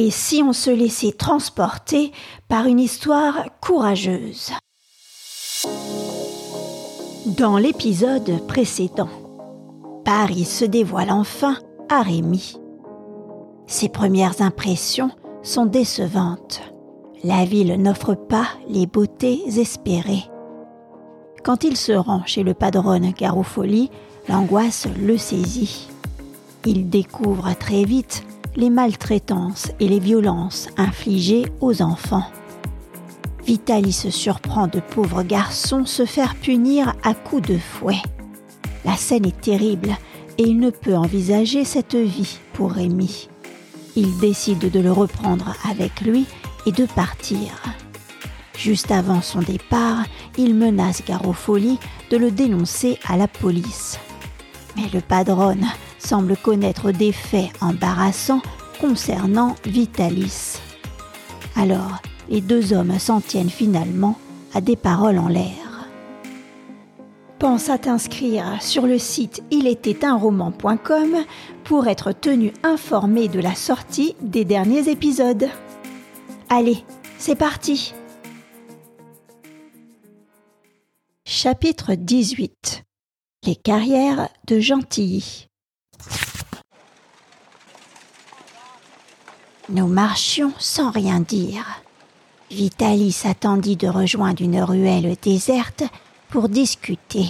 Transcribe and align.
Et 0.00 0.12
si 0.12 0.44
on 0.44 0.52
se 0.52 0.70
laissait 0.70 1.10
transporter 1.10 2.12
par 2.46 2.66
une 2.66 2.78
histoire 2.78 3.46
courageuse 3.60 4.52
Dans 7.26 7.58
l'épisode 7.58 8.46
précédent, 8.46 9.08
Paris 10.04 10.44
se 10.44 10.64
dévoile 10.64 11.10
enfin 11.10 11.56
à 11.88 12.02
Rémy. 12.02 12.60
Ses 13.66 13.88
premières 13.88 14.40
impressions 14.40 15.10
sont 15.42 15.66
décevantes. 15.66 16.62
La 17.24 17.44
ville 17.44 17.74
n'offre 17.82 18.14
pas 18.14 18.46
les 18.68 18.86
beautés 18.86 19.42
espérées. 19.48 20.30
Quand 21.42 21.64
il 21.64 21.76
se 21.76 21.90
rend 21.90 22.22
chez 22.24 22.44
le 22.44 22.54
padrone 22.54 23.10
Garofoli, 23.18 23.90
l'angoisse 24.28 24.86
le 24.96 25.18
saisit. 25.18 25.88
Il 26.64 26.88
découvre 26.88 27.52
très 27.58 27.82
vite 27.82 28.22
les 28.58 28.70
maltraitances 28.70 29.70
et 29.78 29.86
les 29.86 30.00
violences 30.00 30.68
infligées 30.76 31.46
aux 31.60 31.80
enfants. 31.80 32.26
Vitaly 33.46 33.92
se 33.92 34.10
surprend 34.10 34.66
de 34.66 34.80
pauvres 34.80 35.22
garçons 35.22 35.86
se 35.86 36.04
faire 36.04 36.34
punir 36.34 36.94
à 37.04 37.14
coups 37.14 37.48
de 37.48 37.56
fouet. 37.56 38.02
La 38.84 38.96
scène 38.96 39.24
est 39.26 39.40
terrible 39.40 39.96
et 40.38 40.42
il 40.42 40.58
ne 40.58 40.70
peut 40.70 40.96
envisager 40.96 41.64
cette 41.64 41.94
vie 41.94 42.40
pour 42.52 42.72
Rémi. 42.72 43.28
Il 43.94 44.18
décide 44.18 44.70
de 44.70 44.80
le 44.80 44.90
reprendre 44.90 45.54
avec 45.70 46.00
lui 46.00 46.26
et 46.66 46.72
de 46.72 46.84
partir. 46.84 47.62
Juste 48.56 48.90
avant 48.90 49.22
son 49.22 49.38
départ, 49.38 50.04
il 50.36 50.56
menace 50.56 51.04
Garofoli 51.04 51.78
de 52.10 52.16
le 52.16 52.32
dénoncer 52.32 52.98
à 53.06 53.16
la 53.16 53.28
police. 53.28 54.00
Mais 54.76 54.88
le 54.92 55.00
padrone 55.00 55.66
semble 55.98 56.36
connaître 56.36 56.90
des 56.92 57.12
faits 57.12 57.50
embarrassants 57.60 58.42
concernant 58.80 59.54
Vitalis. 59.64 60.60
Alors, 61.56 62.00
les 62.28 62.40
deux 62.40 62.72
hommes 62.72 62.98
s'en 62.98 63.20
tiennent 63.20 63.50
finalement 63.50 64.18
à 64.54 64.60
des 64.60 64.76
paroles 64.76 65.18
en 65.18 65.28
l'air. 65.28 65.88
Pense 67.38 67.70
à 67.70 67.78
t'inscrire 67.78 68.60
sur 68.60 68.86
le 68.86 68.98
site 68.98 69.42
roman.com 70.02 71.16
pour 71.64 71.86
être 71.86 72.12
tenu 72.12 72.52
informé 72.62 73.28
de 73.28 73.40
la 73.40 73.54
sortie 73.54 74.16
des 74.20 74.44
derniers 74.44 74.88
épisodes. 74.88 75.48
Allez, 76.48 76.84
c'est 77.18 77.36
parti 77.36 77.94
Chapitre 81.24 81.94
18 81.94 82.82
Les 83.44 83.54
carrières 83.54 84.28
de 84.46 84.58
Gentilly 84.58 85.48
Nous 89.70 89.86
marchions 89.86 90.52
sans 90.58 90.90
rien 90.90 91.20
dire. 91.20 91.82
Vitalis 92.50 93.20
attendit 93.24 93.76
de 93.76 93.86
rejoindre 93.86 94.42
une 94.42 94.62
ruelle 94.62 95.14
déserte 95.20 95.82
pour 96.30 96.48
discuter. 96.48 97.26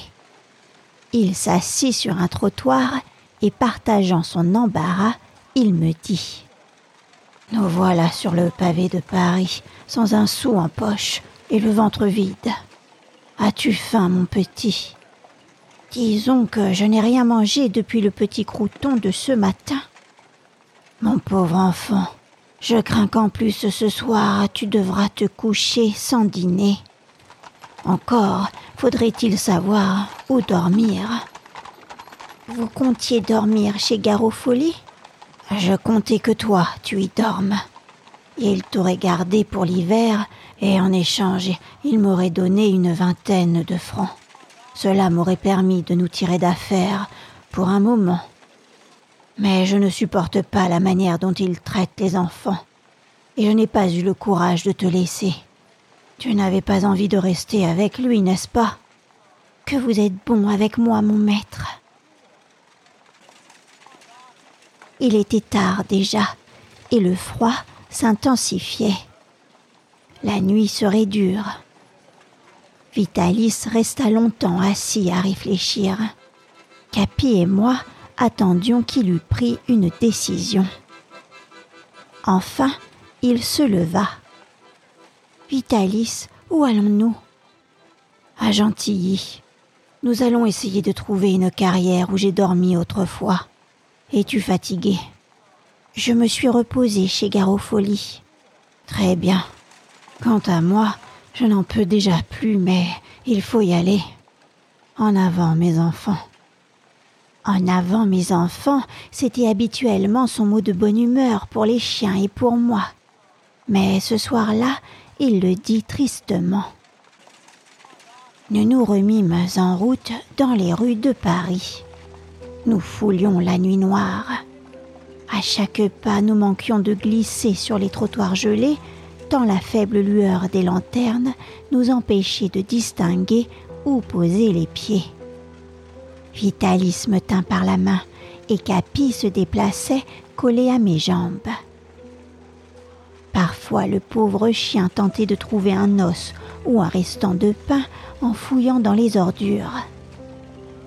Il 1.13 1.35
s'assit 1.35 1.93
sur 1.93 2.17
un 2.17 2.29
trottoir 2.29 3.01
et 3.43 3.51
partageant 3.51 4.23
son 4.23 4.55
embarras, 4.55 5.15
il 5.57 5.75
me 5.75 5.93
dit 6.05 6.45
Nous 7.51 7.69
voilà 7.69 8.11
sur 8.13 8.33
le 8.33 8.51
pavé 8.51 8.89
de 8.89 9.01
Paris, 9.01 9.63
sans 9.89 10.15
un 10.15 10.29
sou 10.29 10.57
en 10.57 10.69
poche 10.69 11.23
et 11.51 11.59
le 11.59 11.73
ventre 11.73 12.07
vide. 12.07 12.37
As-tu 13.39 13.73
faim, 13.73 14.09
mon 14.09 14.27
petit? 14.27 14.95
Disons 15.91 16.47
que 16.47 16.73
je 16.73 16.85
n'ai 16.85 17.01
rien 17.01 17.25
mangé 17.25 17.69
depuis 17.69 18.01
le 18.01 18.13
petit 18.13 18.45
crouton 18.45 18.97
de 18.97 19.11
ce 19.11 19.33
matin. 19.33 19.81
Mon 21.01 21.19
pauvre 21.19 21.57
enfant, 21.57 22.07
je 22.61 22.77
crains 22.77 23.07
qu'en 23.07 23.29
plus 23.29 23.71
ce 23.71 23.89
soir 23.89 24.49
tu 24.53 24.67
devras 24.67 25.09
te 25.09 25.25
coucher 25.27 25.93
sans 25.95 26.25
dîner. 26.25 26.79
Encore 27.85 28.49
faudrait-il 28.77 29.39
savoir 29.39 30.09
où 30.29 30.41
dormir. 30.41 31.27
Vous 32.49 32.67
comptiez 32.67 33.21
dormir 33.21 33.79
chez 33.79 33.99
Garofoli? 33.99 34.75
Je 35.57 35.75
comptais 35.75 36.19
que 36.19 36.33
toi 36.33 36.67
tu 36.83 37.01
y 37.01 37.11
dormes. 37.17 37.57
Il 38.37 38.63
t'aurait 38.63 38.97
gardé 38.97 39.45
pour 39.45 39.65
l'hiver 39.65 40.27
et 40.61 40.81
en 40.81 40.93
échange 40.93 41.51
il 41.85 41.99
m'aurait 41.99 42.31
donné 42.31 42.69
une 42.69 42.93
vingtaine 42.93 43.63
de 43.63 43.77
francs. 43.77 44.11
Cela 44.75 45.11
m'aurait 45.11 45.37
permis 45.37 45.83
de 45.83 45.95
nous 45.95 46.09
tirer 46.09 46.39
d'affaire 46.39 47.09
pour 47.51 47.69
un 47.69 47.81
moment 47.81 48.21
mais 49.39 49.67
je 49.67 49.77
ne 49.77 49.89
supporte 49.89 50.43
pas 50.43 50.69
la 50.69 50.81
manière 50.81 51.19
dont 51.19 51.33
il 51.33 51.61
traite 51.61 51.91
les 51.99 52.17
enfants, 52.17 52.59
et 53.37 53.47
je 53.47 53.51
n'ai 53.51 53.67
pas 53.69 53.89
eu 53.89 54.03
le 54.03 54.15
courage 54.15 54.65
de 54.65 54.73
te 54.73 54.87
laisser. 54.87 55.33
Tu 56.19 56.35
n'avais 56.35 56.61
pas 56.61 56.85
envie 56.85 57.09
de 57.09 57.17
rester 57.17 57.65
avec 57.65 57.99
lui, 57.99 58.21
n'est-ce 58.21 58.49
pas? 58.49 58.79
Que 59.65 59.77
vous 59.77 60.01
êtes 60.01 60.15
bon 60.27 60.49
avec 60.49 60.77
moi, 60.77 61.01
mon 61.03 61.17
maître. 61.17 61.81
Il 64.99 65.15
était 65.15 65.41
tard 65.41 65.85
déjà, 65.89 66.35
et 66.91 66.99
le 66.99 67.15
froid 67.15 67.55
s'intensifiait. 67.89 68.97
La 70.25 70.41
nuit 70.41 70.67
serait 70.67 71.07
dure. 71.07 71.61
Vitalis 72.95 73.55
resta 73.71 74.11
longtemps 74.11 74.61
assis 74.61 75.13
à 75.13 75.21
réfléchir. 75.21 75.97
Capi 76.91 77.41
et 77.41 77.47
moi 77.47 77.77
attendions 78.19 78.83
qu'il 78.83 79.11
eût 79.11 79.21
pris 79.21 79.59
une 79.69 79.91
décision. 80.01 80.67
Enfin, 82.25 82.73
il 83.23 83.43
se 83.43 83.63
leva. 83.63 84.09
Vitalis, 85.49 86.27
où 86.51 86.65
allons-nous? 86.65 87.17
À 88.39 88.53
Gentilly. 88.53 89.43
Nous 90.03 90.23
allons 90.23 90.47
essayer 90.47 90.83
de 90.83 90.93
trouver 90.93 91.33
une 91.33 91.51
carrière 91.51 92.11
où 92.13 92.17
j'ai 92.17 92.33
dormi 92.33 92.77
autrefois. 92.77 93.47
Es-tu 94.13 94.41
fatigué? 94.41 94.97
Je 95.95 96.13
me 96.13 96.27
suis 96.29 96.49
reposé 96.49 97.09
chez 97.09 97.29
Garofoli. 97.29 98.23
Très 98.87 99.17
bien. 99.17 99.45
Quant 100.23 100.41
à 100.47 100.61
moi, 100.61 100.95
je 101.35 101.45
n'en 101.45 101.63
peux 101.63 101.85
déjà 101.85 102.21
plus, 102.31 102.57
mais 102.57 102.87
il 103.27 103.43
faut 103.43 103.61
y 103.61 103.73
aller. 103.73 104.01
En 104.97 105.17
avant, 105.17 105.55
mes 105.55 105.79
enfants. 105.79 106.19
En 107.49 107.67
avant, 107.67 108.05
mes 108.05 108.31
enfants, 108.33 108.83
c'était 109.11 109.49
habituellement 109.49 110.27
son 110.27 110.45
mot 110.45 110.61
de 110.61 110.75
bonne 110.75 110.99
humeur 110.99 111.47
pour 111.47 111.65
les 111.65 111.79
chiens 111.79 112.15
et 112.15 112.29
pour 112.29 112.59
moi. 112.59 112.83
Mais 113.69 114.01
ce 114.01 114.19
soir-là, 114.19 114.77
il 115.19 115.41
le 115.41 115.55
dit 115.55 115.83
tristement. 115.83 116.65
Nous 118.51 118.67
nous 118.67 118.85
remîmes 118.85 119.35
en 119.57 119.79
route 119.79 120.13
dans 120.37 120.53
les 120.53 120.75
rues 120.75 120.95
de 120.95 121.13
Paris. 121.13 121.85
Nous 122.67 122.81
foulions 122.81 123.39
la 123.39 123.57
nuit 123.57 123.79
noire. 123.79 124.45
À 125.33 125.41
chaque 125.41 125.81
pas, 126.03 126.21
nous 126.21 126.35
manquions 126.35 126.81
de 126.81 126.93
glisser 126.93 127.55
sur 127.55 127.79
les 127.79 127.89
trottoirs 127.89 128.35
gelés, 128.35 128.77
tant 129.31 129.45
la 129.45 129.59
faible 129.59 130.01
lueur 130.01 130.51
des 130.53 130.63
lanternes 130.63 131.33
nous 131.73 131.89
empêchait 131.89 132.51
de 132.51 132.61
distinguer 132.61 133.49
où 133.87 134.03
poser 134.03 134.53
les 134.53 134.67
pieds. 134.67 135.05
Vitalis 136.39 137.07
me 137.09 137.19
tint 137.19 137.43
par 137.43 137.65
la 137.65 137.77
main 137.77 138.01
et 138.49 138.59
Capi 138.59 139.11
se 139.11 139.27
déplaçait 139.27 140.05
collé 140.37 140.71
à 140.71 140.79
mes 140.79 141.01
jambes. 141.01 141.49
Parfois 143.33 143.89
le 143.89 143.99
pauvre 143.99 144.53
chien 144.53 144.89
tentait 144.89 145.27
de 145.27 145.35
trouver 145.35 145.73
un 145.73 145.99
os 145.99 146.35
ou 146.65 146.81
un 146.81 146.87
restant 146.87 147.35
de 147.35 147.53
pain 147.67 147.83
en 148.23 148.35
fouillant 148.35 148.79
dans 148.79 148.93
les 148.93 149.17
ordures. 149.17 149.85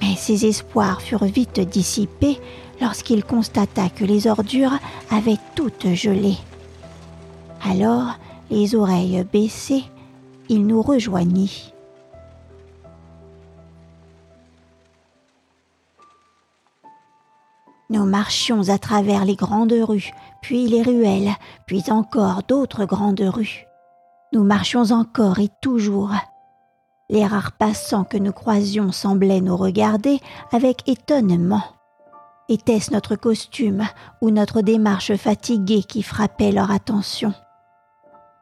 Mais 0.02 0.16
ses 0.16 0.46
espoirs 0.46 1.02
furent 1.02 1.26
vite 1.26 1.60
dissipés 1.60 2.40
lorsqu'il 2.80 3.26
constata 3.26 3.90
que 3.90 4.06
les 4.06 4.28
ordures 4.28 4.80
avaient 5.12 5.40
toutes 5.56 5.94
gelé. 5.96 6.38
Alors, 7.62 8.18
les 8.50 8.74
oreilles 8.74 9.26
baissées, 9.34 9.84
il 10.48 10.66
nous 10.66 10.82
rejoignit. 10.82 11.71
Nous 17.92 18.06
marchions 18.06 18.70
à 18.70 18.78
travers 18.78 19.26
les 19.26 19.36
grandes 19.36 19.74
rues, 19.74 20.12
puis 20.42 20.66
les 20.66 20.82
ruelles, 20.82 21.34
puis 21.66 21.84
encore 21.90 22.42
d'autres 22.48 22.86
grandes 22.86 23.20
rues. 23.20 23.66
Nous 24.32 24.46
marchions 24.46 24.92
encore 24.92 25.40
et 25.40 25.50
toujours. 25.62 26.14
Les 27.10 27.26
rares 27.26 27.52
passants 27.52 28.06
que 28.06 28.16
nous 28.16 28.32
croisions 28.32 28.94
semblaient 28.94 29.42
nous 29.42 29.58
regarder 29.58 30.22
avec 30.54 30.88
étonnement. 30.88 31.64
Était-ce 32.48 32.94
notre 32.94 33.18
costume 33.18 33.84
ou 34.22 34.32
notre 34.32 34.62
démarche 34.62 35.14
fatiguée 35.18 35.84
qui 35.84 36.02
frappait 36.02 36.54
leur 36.54 36.72
attention? 36.72 37.34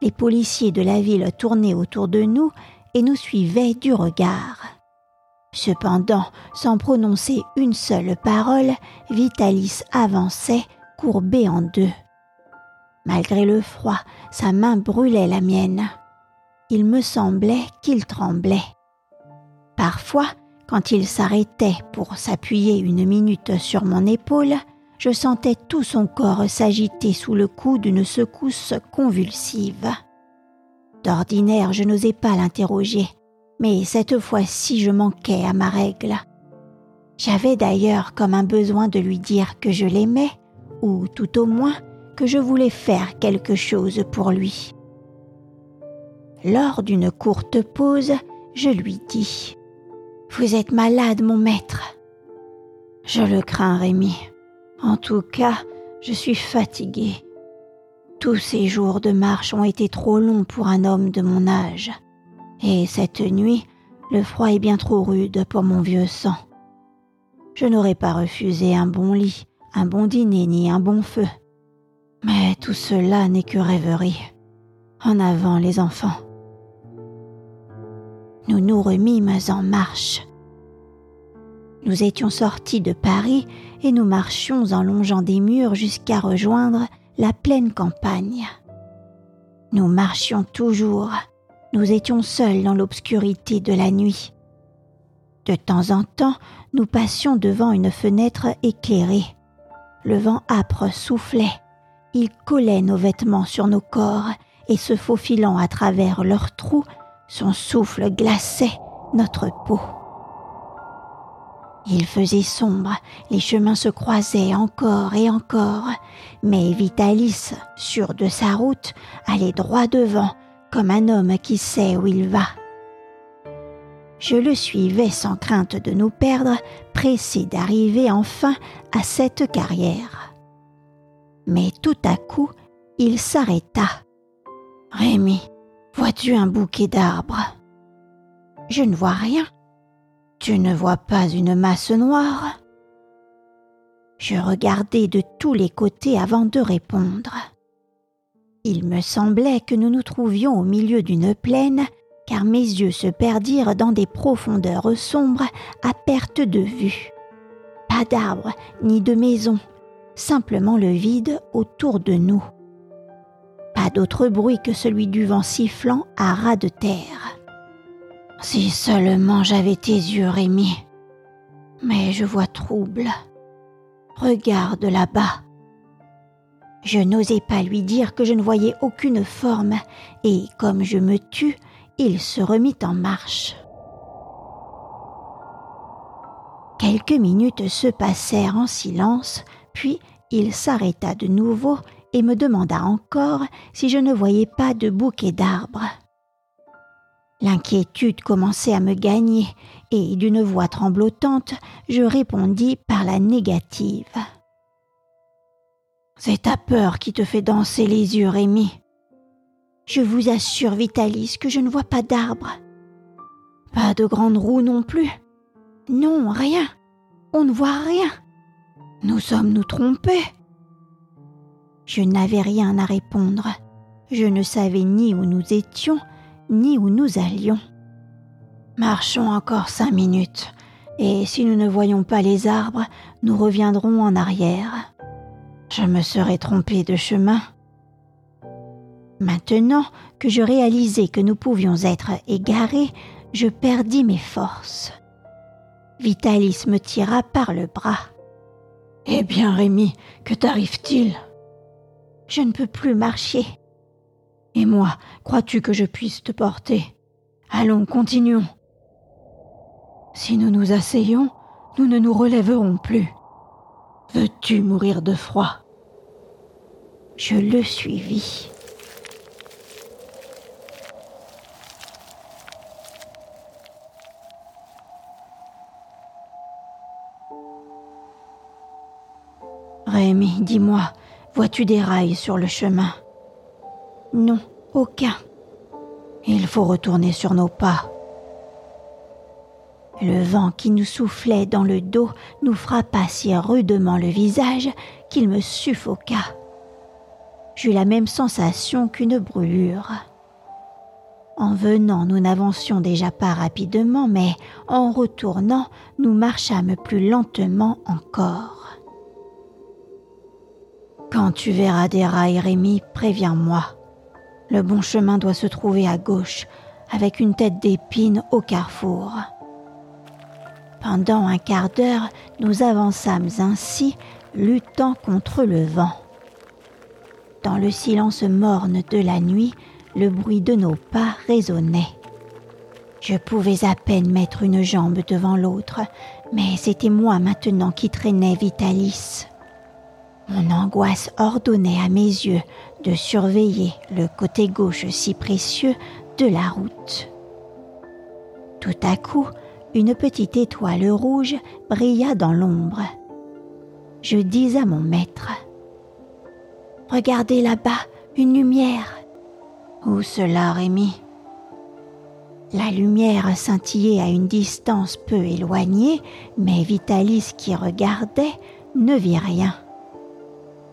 Les 0.00 0.12
policiers 0.12 0.70
de 0.70 0.82
la 0.82 1.00
ville 1.00 1.28
tournaient 1.36 1.74
autour 1.74 2.06
de 2.06 2.22
nous 2.22 2.52
et 2.94 3.02
nous 3.02 3.16
suivaient 3.16 3.74
du 3.74 3.92
regard. 3.94 4.79
Cependant, 5.52 6.24
sans 6.54 6.78
prononcer 6.78 7.42
une 7.56 7.72
seule 7.72 8.16
parole, 8.22 8.72
Vitalis 9.10 9.80
avançait, 9.92 10.62
courbé 10.96 11.48
en 11.48 11.62
deux. 11.62 11.90
Malgré 13.04 13.44
le 13.44 13.60
froid, 13.60 13.98
sa 14.30 14.52
main 14.52 14.76
brûlait 14.76 15.26
la 15.26 15.40
mienne. 15.40 15.88
Il 16.68 16.84
me 16.84 17.00
semblait 17.00 17.64
qu'il 17.82 18.06
tremblait. 18.06 18.62
Parfois, 19.76 20.26
quand 20.68 20.92
il 20.92 21.06
s'arrêtait 21.06 21.78
pour 21.92 22.16
s'appuyer 22.16 22.78
une 22.78 23.04
minute 23.06 23.58
sur 23.58 23.84
mon 23.84 24.06
épaule, 24.06 24.54
je 24.98 25.10
sentais 25.10 25.56
tout 25.68 25.82
son 25.82 26.06
corps 26.06 26.48
s'agiter 26.48 27.12
sous 27.12 27.34
le 27.34 27.48
coup 27.48 27.78
d'une 27.78 28.04
secousse 28.04 28.74
convulsive. 28.92 29.90
D'ordinaire, 31.02 31.72
je 31.72 31.84
n'osais 31.84 32.12
pas 32.12 32.36
l'interroger, 32.36 33.08
mais 33.60 33.84
cette 33.84 34.18
fois-ci 34.18 34.80
je 34.80 34.90
manquais 34.90 35.44
à 35.44 35.52
ma 35.52 35.68
règle. 35.68 36.16
J'avais 37.18 37.54
d'ailleurs 37.54 38.14
comme 38.14 38.32
un 38.32 38.42
besoin 38.42 38.88
de 38.88 38.98
lui 38.98 39.18
dire 39.18 39.60
que 39.60 39.70
je 39.70 39.84
l'aimais, 39.84 40.30
ou 40.80 41.06
tout 41.06 41.38
au 41.38 41.44
moins 41.44 41.74
que 42.16 42.26
je 42.26 42.38
voulais 42.38 42.70
faire 42.70 43.18
quelque 43.18 43.54
chose 43.54 44.02
pour 44.10 44.30
lui. 44.30 44.74
Lors 46.42 46.82
d'une 46.82 47.10
courte 47.10 47.62
pause, 47.62 48.14
je 48.54 48.70
lui 48.70 48.98
dis⁇ 49.08 49.56
Vous 50.36 50.54
êtes 50.54 50.72
malade, 50.72 51.22
mon 51.22 51.36
maître?⁇ 51.36 51.82
Je 53.04 53.22
le 53.22 53.42
crains, 53.42 53.76
Rémi. 53.76 54.16
En 54.82 54.96
tout 54.96 55.20
cas, 55.20 55.58
je 56.00 56.14
suis 56.14 56.34
fatiguée. 56.34 57.22
Tous 58.20 58.36
ces 58.36 58.66
jours 58.66 59.00
de 59.00 59.12
marche 59.12 59.52
ont 59.52 59.64
été 59.64 59.90
trop 59.90 60.18
longs 60.18 60.44
pour 60.44 60.68
un 60.68 60.86
homme 60.86 61.10
de 61.10 61.20
mon 61.20 61.46
âge. 61.46 61.90
Et 62.62 62.86
cette 62.86 63.20
nuit, 63.20 63.66
le 64.10 64.22
froid 64.22 64.52
est 64.52 64.58
bien 64.58 64.76
trop 64.76 65.02
rude 65.02 65.44
pour 65.48 65.62
mon 65.62 65.80
vieux 65.80 66.06
sang. 66.06 66.34
Je 67.54 67.66
n'aurais 67.66 67.94
pas 67.94 68.12
refusé 68.12 68.74
un 68.74 68.86
bon 68.86 69.12
lit, 69.12 69.44
un 69.74 69.86
bon 69.86 70.06
dîner 70.06 70.46
ni 70.46 70.70
un 70.70 70.80
bon 70.80 71.02
feu. 71.02 71.26
Mais 72.24 72.54
tout 72.60 72.74
cela 72.74 73.28
n'est 73.28 73.42
que 73.42 73.58
rêverie. 73.58 74.20
En 75.02 75.18
avant 75.18 75.58
les 75.58 75.80
enfants. 75.80 76.18
Nous 78.48 78.60
nous 78.60 78.82
remîmes 78.82 79.38
en 79.48 79.62
marche. 79.62 80.26
Nous 81.84 82.02
étions 82.02 82.28
sortis 82.28 82.82
de 82.82 82.92
Paris 82.92 83.46
et 83.82 83.92
nous 83.92 84.04
marchions 84.04 84.64
en 84.72 84.82
longeant 84.82 85.22
des 85.22 85.40
murs 85.40 85.74
jusqu'à 85.74 86.20
rejoindre 86.20 86.86
la 87.16 87.32
pleine 87.32 87.72
campagne. 87.72 88.44
Nous 89.72 89.86
marchions 89.86 90.44
toujours, 90.44 91.10
nous 91.72 91.92
étions 91.92 92.22
seuls 92.22 92.62
dans 92.62 92.74
l'obscurité 92.74 93.60
de 93.60 93.72
la 93.72 93.90
nuit. 93.90 94.32
De 95.46 95.54
temps 95.54 95.90
en 95.90 96.02
temps, 96.04 96.34
nous 96.74 96.86
passions 96.86 97.36
devant 97.36 97.72
une 97.72 97.90
fenêtre 97.90 98.48
éclairée. 98.62 99.24
Le 100.04 100.18
vent 100.18 100.42
âpre 100.50 100.92
soufflait, 100.92 101.60
il 102.14 102.28
collait 102.44 102.82
nos 102.82 102.96
vêtements 102.96 103.44
sur 103.44 103.66
nos 103.66 103.80
corps 103.80 104.30
et 104.68 104.76
se 104.76 104.96
faufilant 104.96 105.58
à 105.58 105.68
travers 105.68 106.24
leurs 106.24 106.54
trous, 106.56 106.84
son 107.28 107.52
souffle 107.52 108.10
glaçait 108.10 108.78
notre 109.14 109.48
peau. 109.64 109.80
Il 111.86 112.04
faisait 112.04 112.42
sombre, 112.42 112.94
les 113.30 113.40
chemins 113.40 113.74
se 113.74 113.88
croisaient 113.88 114.54
encore 114.54 115.14
et 115.14 115.30
encore, 115.30 115.88
mais 116.42 116.72
Vitalis, 116.72 117.52
sûr 117.76 118.14
de 118.14 118.28
sa 118.28 118.54
route, 118.54 118.92
allait 119.26 119.52
droit 119.52 119.86
devant, 119.86 120.30
comme 120.70 120.90
un 120.90 121.08
homme 121.08 121.38
qui 121.38 121.58
sait 121.58 121.96
où 121.96 122.06
il 122.06 122.28
va. 122.28 122.46
Je 124.18 124.36
le 124.36 124.54
suivais 124.54 125.10
sans 125.10 125.36
crainte 125.36 125.76
de 125.76 125.92
nous 125.92 126.10
perdre, 126.10 126.56
pressé 126.92 127.46
d'arriver 127.46 128.10
enfin 128.10 128.54
à 128.96 129.02
cette 129.02 129.50
carrière. 129.50 130.34
Mais 131.46 131.70
tout 131.82 131.96
à 132.04 132.16
coup, 132.16 132.50
il 132.98 133.18
s'arrêta. 133.18 133.88
Rémi, 134.92 135.40
vois-tu 135.94 136.34
un 136.34 136.46
bouquet 136.46 136.86
d'arbres? 136.86 137.56
Je 138.68 138.82
ne 138.82 138.94
vois 138.94 139.10
rien, 139.10 139.46
tu 140.38 140.58
ne 140.58 140.74
vois 140.74 140.96
pas 140.96 141.26
une 141.28 141.54
masse 141.54 141.90
noire 141.90 142.60
Je 144.18 144.36
regardai 144.36 145.08
de 145.08 145.22
tous 145.38 145.54
les 145.54 145.70
côtés 145.70 146.18
avant 146.18 146.44
de 146.44 146.60
répondre. 146.60 147.34
Il 148.62 148.86
me 148.86 149.00
semblait 149.00 149.60
que 149.60 149.74
nous 149.74 149.88
nous 149.88 150.02
trouvions 150.02 150.58
au 150.58 150.62
milieu 150.62 151.02
d'une 151.02 151.34
plaine, 151.34 151.86
car 152.26 152.44
mes 152.44 152.58
yeux 152.58 152.90
se 152.90 153.06
perdirent 153.06 153.74
dans 153.74 153.90
des 153.90 154.06
profondeurs 154.06 154.96
sombres 154.96 155.46
à 155.82 155.94
perte 155.94 156.42
de 156.42 156.60
vue. 156.60 157.10
Pas 157.88 158.04
d'arbres 158.04 158.52
ni 158.82 159.00
de 159.00 159.14
maisons, 159.14 159.58
simplement 160.14 160.76
le 160.76 160.90
vide 160.90 161.40
autour 161.54 162.00
de 162.00 162.12
nous. 162.12 162.44
Pas 163.74 163.88
d'autre 163.88 164.28
bruit 164.28 164.58
que 164.62 164.74
celui 164.74 165.06
du 165.06 165.24
vent 165.24 165.42
sifflant 165.42 166.06
à 166.18 166.34
ras 166.34 166.56
de 166.56 166.68
terre. 166.68 167.38
Si 168.42 168.68
seulement 168.68 169.42
j'avais 169.42 169.76
tes 169.76 169.92
yeux, 169.92 170.28
Rémi. 170.28 170.84
Mais 171.82 172.12
je 172.12 172.26
vois 172.26 172.46
trouble. 172.46 173.06
Regarde 174.16 174.84
là-bas. 174.84 175.42
Je 176.82 176.98
n'osais 176.98 177.40
pas 177.46 177.62
lui 177.62 177.82
dire 177.82 178.14
que 178.14 178.24
je 178.24 178.32
ne 178.32 178.42
voyais 178.42 178.74
aucune 178.80 179.24
forme, 179.24 179.74
et 180.24 180.44
comme 180.58 180.82
je 180.82 180.98
me 180.98 181.18
tue, 181.18 181.56
il 181.98 182.20
se 182.20 182.40
remit 182.40 182.76
en 182.82 182.94
marche. 182.94 183.56
Quelques 186.78 187.12
minutes 187.12 187.68
se 187.68 187.88
passèrent 187.88 188.56
en 188.56 188.66
silence, 188.66 189.44
puis 189.74 190.00
il 190.30 190.54
s'arrêta 190.54 191.14
de 191.14 191.26
nouveau 191.26 191.78
et 192.14 192.22
me 192.22 192.34
demanda 192.34 192.82
encore 192.82 193.42
si 193.74 193.90
je 193.90 193.98
ne 193.98 194.14
voyais 194.14 194.46
pas 194.46 194.72
de 194.72 194.88
bouquet 194.88 195.32
d'arbres. 195.32 195.84
L'inquiétude 197.42 198.22
commençait 198.22 198.74
à 198.74 198.80
me 198.80 198.94
gagner, 198.94 199.46
et 199.90 200.16
d'une 200.16 200.42
voix 200.42 200.68
tremblotante, 200.68 201.54
je 201.88 202.02
répondis 202.02 202.76
par 202.86 203.04
la 203.04 203.18
négative. 203.18 204.04
C'est 206.22 206.42
ta 206.42 206.58
peur 206.58 206.98
qui 206.98 207.14
te 207.14 207.24
fait 207.24 207.40
danser 207.40 207.86
les 207.86 208.18
yeux, 208.18 208.28
Rémi. 208.28 208.82
Je 209.86 210.02
vous 210.02 210.28
assure, 210.28 210.74
Vitalis, 210.74 211.36
que 211.40 211.48
je 211.48 211.60
ne 211.60 211.70
vois 211.70 211.82
pas 211.82 212.02
d'arbres. 212.02 212.58
Pas 213.72 213.94
de 213.94 214.04
grandes 214.04 214.36
roues 214.36 214.60
non 214.60 214.82
plus. 214.82 215.08
Non, 215.88 216.28
rien. 216.28 216.66
On 217.32 217.44
ne 217.44 217.50
voit 217.50 217.78
rien. 217.78 218.10
Nous 219.02 219.18
sommes 219.18 219.54
nous 219.54 219.64
trompés. 219.64 220.22
Je 221.86 222.02
n'avais 222.02 222.42
rien 222.42 222.76
à 222.76 222.84
répondre. 222.84 223.48
Je 224.10 224.26
ne 224.26 224.42
savais 224.42 224.84
ni 224.84 225.14
où 225.14 225.24
nous 225.24 225.54
étions, 225.54 226.00
ni 226.50 226.76
où 226.76 226.90
nous 226.90 227.18
allions. 227.18 227.60
Marchons 228.76 229.30
encore 229.30 229.70
cinq 229.70 229.92
minutes, 229.92 230.52
et 230.98 231.24
si 231.24 231.46
nous 231.46 231.56
ne 231.56 231.66
voyons 231.66 232.02
pas 232.02 232.20
les 232.20 232.46
arbres, 232.46 232.84
nous 233.22 233.38
reviendrons 233.38 234.02
en 234.02 234.16
arrière. 234.16 234.92
Je 235.70 235.82
me 235.82 236.02
serais 236.02 236.38
trompé 236.38 236.82
de 236.82 236.96
chemin. 236.96 237.40
Maintenant 239.20 239.84
que 240.18 240.28
je 240.28 240.42
réalisais 240.42 241.06
que 241.06 241.20
nous 241.20 241.36
pouvions 241.36 241.76
être 241.76 242.10
égarés, 242.26 242.90
je 243.32 243.46
perdis 243.46 244.02
mes 244.02 244.18
forces. 244.18 244.92
Vitalis 246.00 246.64
me 246.66 246.78
tira 246.78 247.22
par 247.22 247.54
le 247.54 247.66
bras. 247.66 248.00
Eh 249.06 249.22
bien, 249.22 249.54
Rémi, 249.54 249.94
que 250.24 250.34
t'arrive-t-il? 250.34 251.14
Je 252.26 252.40
ne 252.40 252.52
peux 252.52 252.66
plus 252.66 252.94
marcher. 252.94 253.46
Et 254.56 254.66
moi, 254.66 254.96
crois-tu 255.22 255.60
que 255.60 255.72
je 255.72 255.84
puisse 255.84 256.24
te 256.24 256.32
porter? 256.32 256.96
Allons, 257.48 257.86
continuons. 257.86 258.44
Si 260.14 260.36
nous 260.36 260.50
nous 260.50 260.72
asseyons, 260.72 261.30
nous 261.78 261.86
ne 261.86 261.98
nous 261.98 262.12
relèverons 262.12 262.76
plus. 262.76 263.08
Veux-tu 264.12 264.62
mourir 264.62 265.02
de 265.02 265.14
froid? 265.14 265.59
Je 267.20 267.34
le 267.34 267.62
suivis. 267.62 268.48
Rémi, 279.86 280.32
dis-moi, 280.40 280.80
vois-tu 281.34 281.66
des 281.66 281.82
rails 281.82 282.14
sur 282.14 282.38
le 282.38 282.46
chemin? 282.46 282.94
Non, 284.14 284.38
aucun. 284.72 285.14
Il 286.26 286.46
faut 286.46 286.64
retourner 286.64 287.12
sur 287.12 287.34
nos 287.34 287.48
pas. 287.48 287.92
Le 290.00 290.22
vent 290.22 290.52
qui 290.52 290.70
nous 290.70 290.86
soufflait 290.86 291.44
dans 291.44 291.64
le 291.64 291.82
dos 291.82 292.08
nous 292.42 292.54
frappa 292.54 293.08
si 293.08 293.36
rudement 293.36 293.98
le 293.98 294.08
visage 294.08 294.70
qu'il 295.10 295.28
me 295.28 295.42
suffoqua. 295.42 296.39
J'eus 297.60 297.72
la 297.72 297.84
même 297.84 298.06
sensation 298.06 298.88
qu'une 298.88 299.18
brûlure. 299.18 299.92
En 301.36 301.54
venant, 301.54 302.06
nous 302.06 302.18
n'avancions 302.18 302.80
déjà 302.80 303.10
pas 303.10 303.34
rapidement, 303.34 304.08
mais 304.08 304.30
en 304.66 304.92
retournant, 304.92 305.66
nous 305.98 306.14
marchâmes 306.14 306.74
plus 306.82 307.10
lentement 307.10 307.76
encore. 307.84 308.78
Quand 311.12 311.32
tu 311.32 311.50
verras 311.50 311.88
des 311.88 312.06
rails, 312.06 312.40
Rémi, 312.40 312.80
préviens-moi. 312.94 313.62
Le 314.48 314.62
bon 314.62 314.80
chemin 314.80 315.18
doit 315.18 315.34
se 315.34 315.46
trouver 315.46 315.86
à 315.86 315.98
gauche, 315.98 316.46
avec 316.90 317.20
une 317.20 317.34
tête 317.34 317.60
d'épine 317.60 318.22
au 318.30 318.40
carrefour. 318.40 319.12
Pendant 320.80 321.26
un 321.26 321.36
quart 321.36 321.68
d'heure, 321.68 322.08
nous 322.38 322.62
avançâmes 322.62 323.28
ainsi, 323.38 323.98
luttant 324.34 324.94
contre 325.04 325.44
le 325.44 325.66
vent. 325.66 325.92
Dans 327.42 327.56
le 327.56 327.70
silence 327.70 328.22
morne 328.22 328.82
de 328.90 328.98
la 328.98 329.18
nuit, 329.18 329.54
le 329.96 330.10
bruit 330.10 330.42
de 330.42 330.54
nos 330.54 330.76
pas 330.76 331.16
résonnait. 331.26 331.88
Je 333.00 333.16
pouvais 333.16 333.64
à 333.64 333.74
peine 333.74 334.10
mettre 334.10 334.42
une 334.42 334.62
jambe 334.62 334.98
devant 335.08 335.36
l'autre, 335.36 335.80
mais 336.34 336.56
c'était 336.58 336.90
moi 336.90 337.18
maintenant 337.18 337.70
qui 337.70 337.88
traînais 337.88 338.34
Vitalis. 338.34 339.26
Mon 340.28 340.50
angoisse 340.54 341.10
ordonnait 341.18 341.78
à 341.84 341.88
mes 341.88 342.04
yeux 342.04 342.42
de 342.84 342.94
surveiller 342.94 343.72
le 343.90 344.06
côté 344.18 344.48
gauche 344.48 344.86
si 344.90 345.14
précieux 345.14 345.74
de 346.18 346.26
la 346.26 346.48
route. 346.50 347.10
Tout 348.60 348.78
à 348.82 348.96
coup, 348.98 349.26
une 349.74 349.94
petite 349.94 350.36
étoile 350.36 350.90
rouge 350.90 351.36
brilla 351.70 352.14
dans 352.14 352.34
l'ombre. 352.34 352.82
Je 354.02 354.18
dis 354.18 354.58
à 354.58 354.66
mon 354.66 354.80
maître 354.80 355.30
Regardez 356.90 357.40
là-bas, 357.40 357.86
une 358.16 358.34
lumière. 358.34 358.98
Où 359.86 360.02
cela, 360.02 360.52
Rémi? 360.52 361.00
La 362.52 362.72
lumière 362.72 363.36
scintillait 363.36 364.00
à 364.00 364.08
une 364.08 364.26
distance 364.26 364.96
peu 364.96 365.24
éloignée, 365.24 366.02
mais 366.36 366.64
Vitalis 366.64 367.32
qui 367.36 367.54
regardait 367.54 368.32
ne 368.74 368.96
vit 368.96 369.18
rien. 369.18 369.54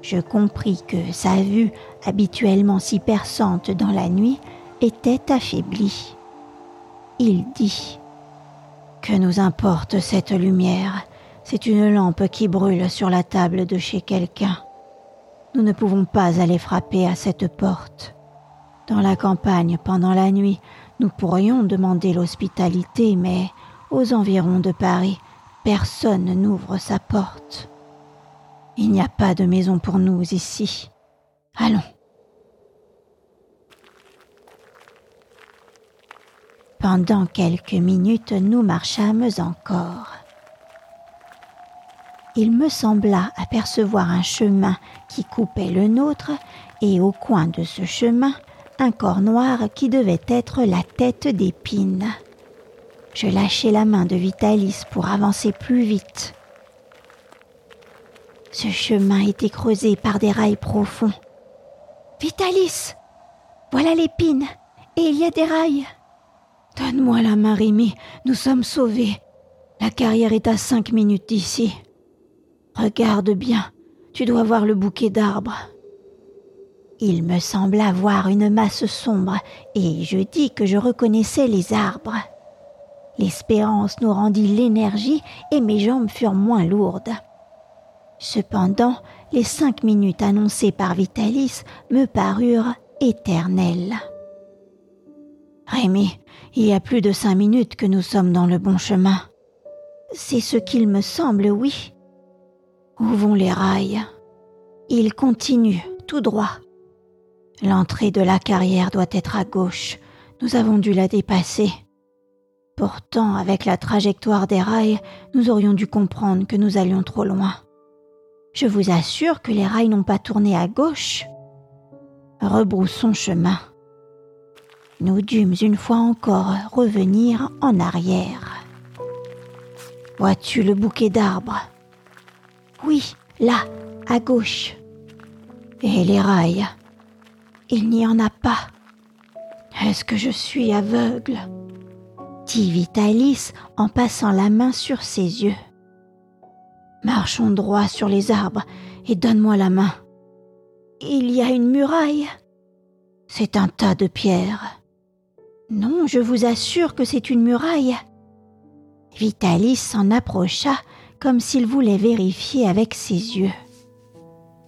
Je 0.02 0.20
compris 0.20 0.82
que 0.88 0.98
sa 1.12 1.36
vue, 1.36 1.72
habituellement 2.04 2.80
si 2.80 3.00
perçante 3.00 3.70
dans 3.70 3.92
la 3.92 4.10
nuit, 4.10 4.40
était 4.82 5.32
affaiblie. 5.32 6.16
Il 7.20 7.46
dit 7.56 8.00
Que 9.04 9.14
nous 9.14 9.40
importe 9.40 10.00
cette 10.00 10.32
lumière? 10.32 11.06
C'est 11.44 11.68
une 11.68 11.94
lampe 11.94 12.28
qui 12.28 12.48
brûle 12.48 12.90
sur 12.90 13.12
la 13.12 13.22
table 13.22 13.68
de 13.68 13.78
chez 13.78 14.02
quelqu'un. 14.02 14.58
Nous 15.58 15.64
ne 15.64 15.72
pouvons 15.72 16.06
pas 16.06 16.40
aller 16.40 16.60
frapper 16.60 17.08
à 17.08 17.16
cette 17.16 17.48
porte. 17.48 18.16
Dans 18.88 19.02
la 19.02 19.16
campagne, 19.16 19.80
pendant 19.84 20.14
la 20.14 20.30
nuit, 20.32 20.62
nous 21.00 21.10
pourrions 21.10 21.64
demander 21.64 22.14
l'hospitalité, 22.14 23.16
mais 23.16 23.50
aux 23.90 24.14
environs 24.14 24.60
de 24.60 24.72
Paris, 24.72 25.18
personne 25.64 26.26
n'ouvre 26.26 26.78
sa 26.78 27.00
porte. 27.00 27.72
Il 28.78 28.92
n'y 28.92 29.02
a 29.02 29.10
pas 29.10 29.34
de 29.34 29.46
maison 29.46 29.80
pour 29.80 29.98
nous 29.98 30.22
ici. 30.32 30.92
Allons. 31.56 31.82
Pendant 36.80 37.26
quelques 37.26 37.74
minutes, 37.74 38.32
nous 38.32 38.62
marchâmes 38.62 39.28
encore. 39.40 40.26
Il 42.39 42.51
me 42.51 42.70
sembla 42.70 43.32
apercevoir 43.36 44.12
un 44.12 44.22
chemin 44.22 44.77
qui 45.10 45.24
coupait 45.24 45.72
le 45.72 45.88
nôtre, 45.88 46.32
et 46.84 47.01
au 47.01 47.12
coin 47.12 47.48
de 47.48 47.63
ce 47.63 47.84
chemin, 47.84 48.32
un 48.77 48.91
corps 48.91 49.22
noir 49.22 49.62
qui 49.74 49.89
devait 49.89 50.22
être 50.27 50.62
la 50.62 50.84
tête 50.84 51.27
d'épine. 51.27 52.06
Je 53.15 53.25
lâchai 53.25 53.72
la 53.72 53.86
main 53.86 54.06
de 54.06 54.15
Vitalis 54.15 54.84
pour 54.91 55.08
avancer 55.08 55.51
plus 55.51 55.82
vite. 55.82 56.36
Ce 58.51 58.67
chemin 58.67 59.25
était 59.25 59.50
creusé 59.50 59.96
par 59.96 60.20
des 60.20 60.32
rails 60.32 60.58
profonds. 60.58 61.13
Vitalis 62.22 62.94
Voilà 63.72 63.96
l'épine 63.96 64.46
Et 64.96 65.01
il 65.01 65.17
y 65.17 65.25
a 65.25 65.32
des 65.32 65.44
rails 65.44 65.86
Donne-moi 66.77 67.24
la 67.24 67.36
main, 67.36 67.56
Rémi, 67.56 67.96
nous 68.25 68.36
sommes 68.36 68.63
sauvés. 68.63 69.20
La 69.82 69.89
carrière 69.89 70.34
est 70.34 70.48
à 70.48 70.58
cinq 70.58 70.91
minutes 70.91 71.29
d'ici. 71.29 71.74
Regarde 72.77 73.31
bien, 73.31 73.65
tu 74.13 74.25
dois 74.25 74.43
voir 74.43 74.65
le 74.65 74.75
bouquet 74.75 75.10
d'arbres. 75.10 75.57
Il 77.00 77.24
me 77.24 77.39
sembla 77.39 77.91
voir 77.91 78.27
une 78.27 78.50
masse 78.50 78.86
sombre, 78.86 79.38
et 79.74 80.03
je 80.03 80.19
dis 80.19 80.51
que 80.51 80.65
je 80.65 80.77
reconnaissais 80.77 81.48
les 81.48 81.74
arbres. 81.74 82.17
L'espérance 83.17 84.00
nous 84.00 84.13
rendit 84.13 84.48
l'énergie 84.48 85.24
et 85.51 85.60
mes 85.60 85.79
jambes 85.79 86.10
furent 86.10 86.36
moins 86.36 86.65
lourdes. 86.65 87.13
Cependant, 88.19 88.96
les 89.31 89.43
cinq 89.43 89.84
minutes 89.84 90.22
annoncées 90.22 90.72
par 90.72 90.93
Vitalis 90.93 91.63
me 91.89 92.05
parurent 92.05 92.75
éternelles. 93.01 93.96
Rémi, 95.65 96.19
il 96.55 96.65
y 96.65 96.74
a 96.74 96.79
plus 96.79 97.01
de 97.01 97.12
cinq 97.12 97.36
minutes 97.36 97.75
que 97.75 97.88
nous 97.88 98.03
sommes 98.03 98.34
dans 98.34 98.46
le 98.46 98.60
bon 98.60 98.77
chemin. 98.77 99.19
C'est 100.13 100.39
ce 100.39 100.57
qu'il 100.57 100.88
me 100.88 101.01
semble, 101.01 101.50
oui. 101.50 101.93
Où 103.00 103.06
vont 103.06 103.36
les 103.36 103.51
rails? 103.51 104.01
Ils 104.89 105.13
continuent 105.13 105.84
tout 106.08 106.22
droit. 106.22 106.58
L'entrée 107.62 108.10
de 108.10 108.22
la 108.22 108.39
carrière 108.39 108.89
doit 108.89 109.06
être 109.12 109.36
à 109.36 109.44
gauche. 109.44 110.00
Nous 110.42 110.56
avons 110.56 110.80
dû 110.80 110.94
la 110.94 111.08
dépasser. 111.08 111.72
Pourtant, 112.75 113.36
avec 113.36 113.66
la 113.66 113.77
trajectoire 113.77 114.48
des 114.48 114.62
rails, 114.62 115.00
nous 115.36 115.50
aurions 115.50 115.74
dû 115.74 115.86
comprendre 115.86 116.48
que 116.48 116.56
nous 116.56 116.77
allions 116.77 117.04
trop 117.04 117.24
loin. 117.24 117.54
Je 118.54 118.66
vous 118.66 118.89
assure 118.89 119.42
que 119.44 119.51
les 119.51 119.68
rails 119.68 119.89
n'ont 119.89 120.04
pas 120.04 120.20
tourné 120.20 120.56
à 120.56 120.68
gauche. 120.68 121.25
Rebroussons 122.42 123.13
chemin. 123.13 123.60
Nous 125.01 125.22
dûmes 125.22 125.54
une 125.62 125.75
fois 125.75 125.98
encore 125.98 126.56
revenir 126.72 127.51
en 127.62 127.80
arrière. 127.80 128.63
Vois-tu 130.18 130.63
le 130.63 130.74
bouquet 130.74 131.12
d'arbres? 131.12 131.62
Oui, 132.86 133.15
là, 133.39 133.65
à 134.07 134.19
gauche. 134.19 134.75
Et 135.81 136.03
les 136.03 136.19
rails 136.19 136.65
Il 137.69 137.89
n'y 137.89 138.05
en 138.05 138.19
a 138.19 138.29
pas. 138.29 138.67
Est-ce 139.84 140.03
que 140.03 140.17
je 140.17 140.29
suis 140.29 140.74
aveugle? 140.74 141.38
dit 142.46 142.72
Vitalis 142.72 143.51
en 143.75 143.89
passant 143.89 144.31
la 144.31 144.50
main 144.50 144.72
sur 144.72 145.03
ses 145.03 145.43
yeux. 145.43 145.55
Marchons 147.03 147.51
droit 147.51 147.88
sur 147.88 148.07
les 148.07 148.31
arbres 148.31 148.63
et 149.07 149.15
donne-moi 149.15 149.57
la 149.57 149.69
main. 149.69 149.93
Il 151.01 151.29
y 151.29 151.41
a 151.41 151.50
une 151.50 151.69
muraille. 151.69 152.27
C'est 153.27 153.57
un 153.57 153.67
tas 153.67 153.96
de 153.96 154.07
pierres. 154.07 154.81
Non, 155.69 156.07
je 156.07 156.19
vous 156.19 156.46
assure 156.46 156.96
que 156.96 157.03
c'est 157.03 157.29
une 157.29 157.43
muraille. 157.43 157.96
Vitalis 159.15 159.75
s'en 159.75 160.12
approcha 160.12 160.75
comme 161.27 161.41
s'il 161.41 161.65
voulait 161.65 161.98
vérifier 161.98 162.69
avec 162.69 162.93
ses 162.93 163.38
yeux. 163.38 163.51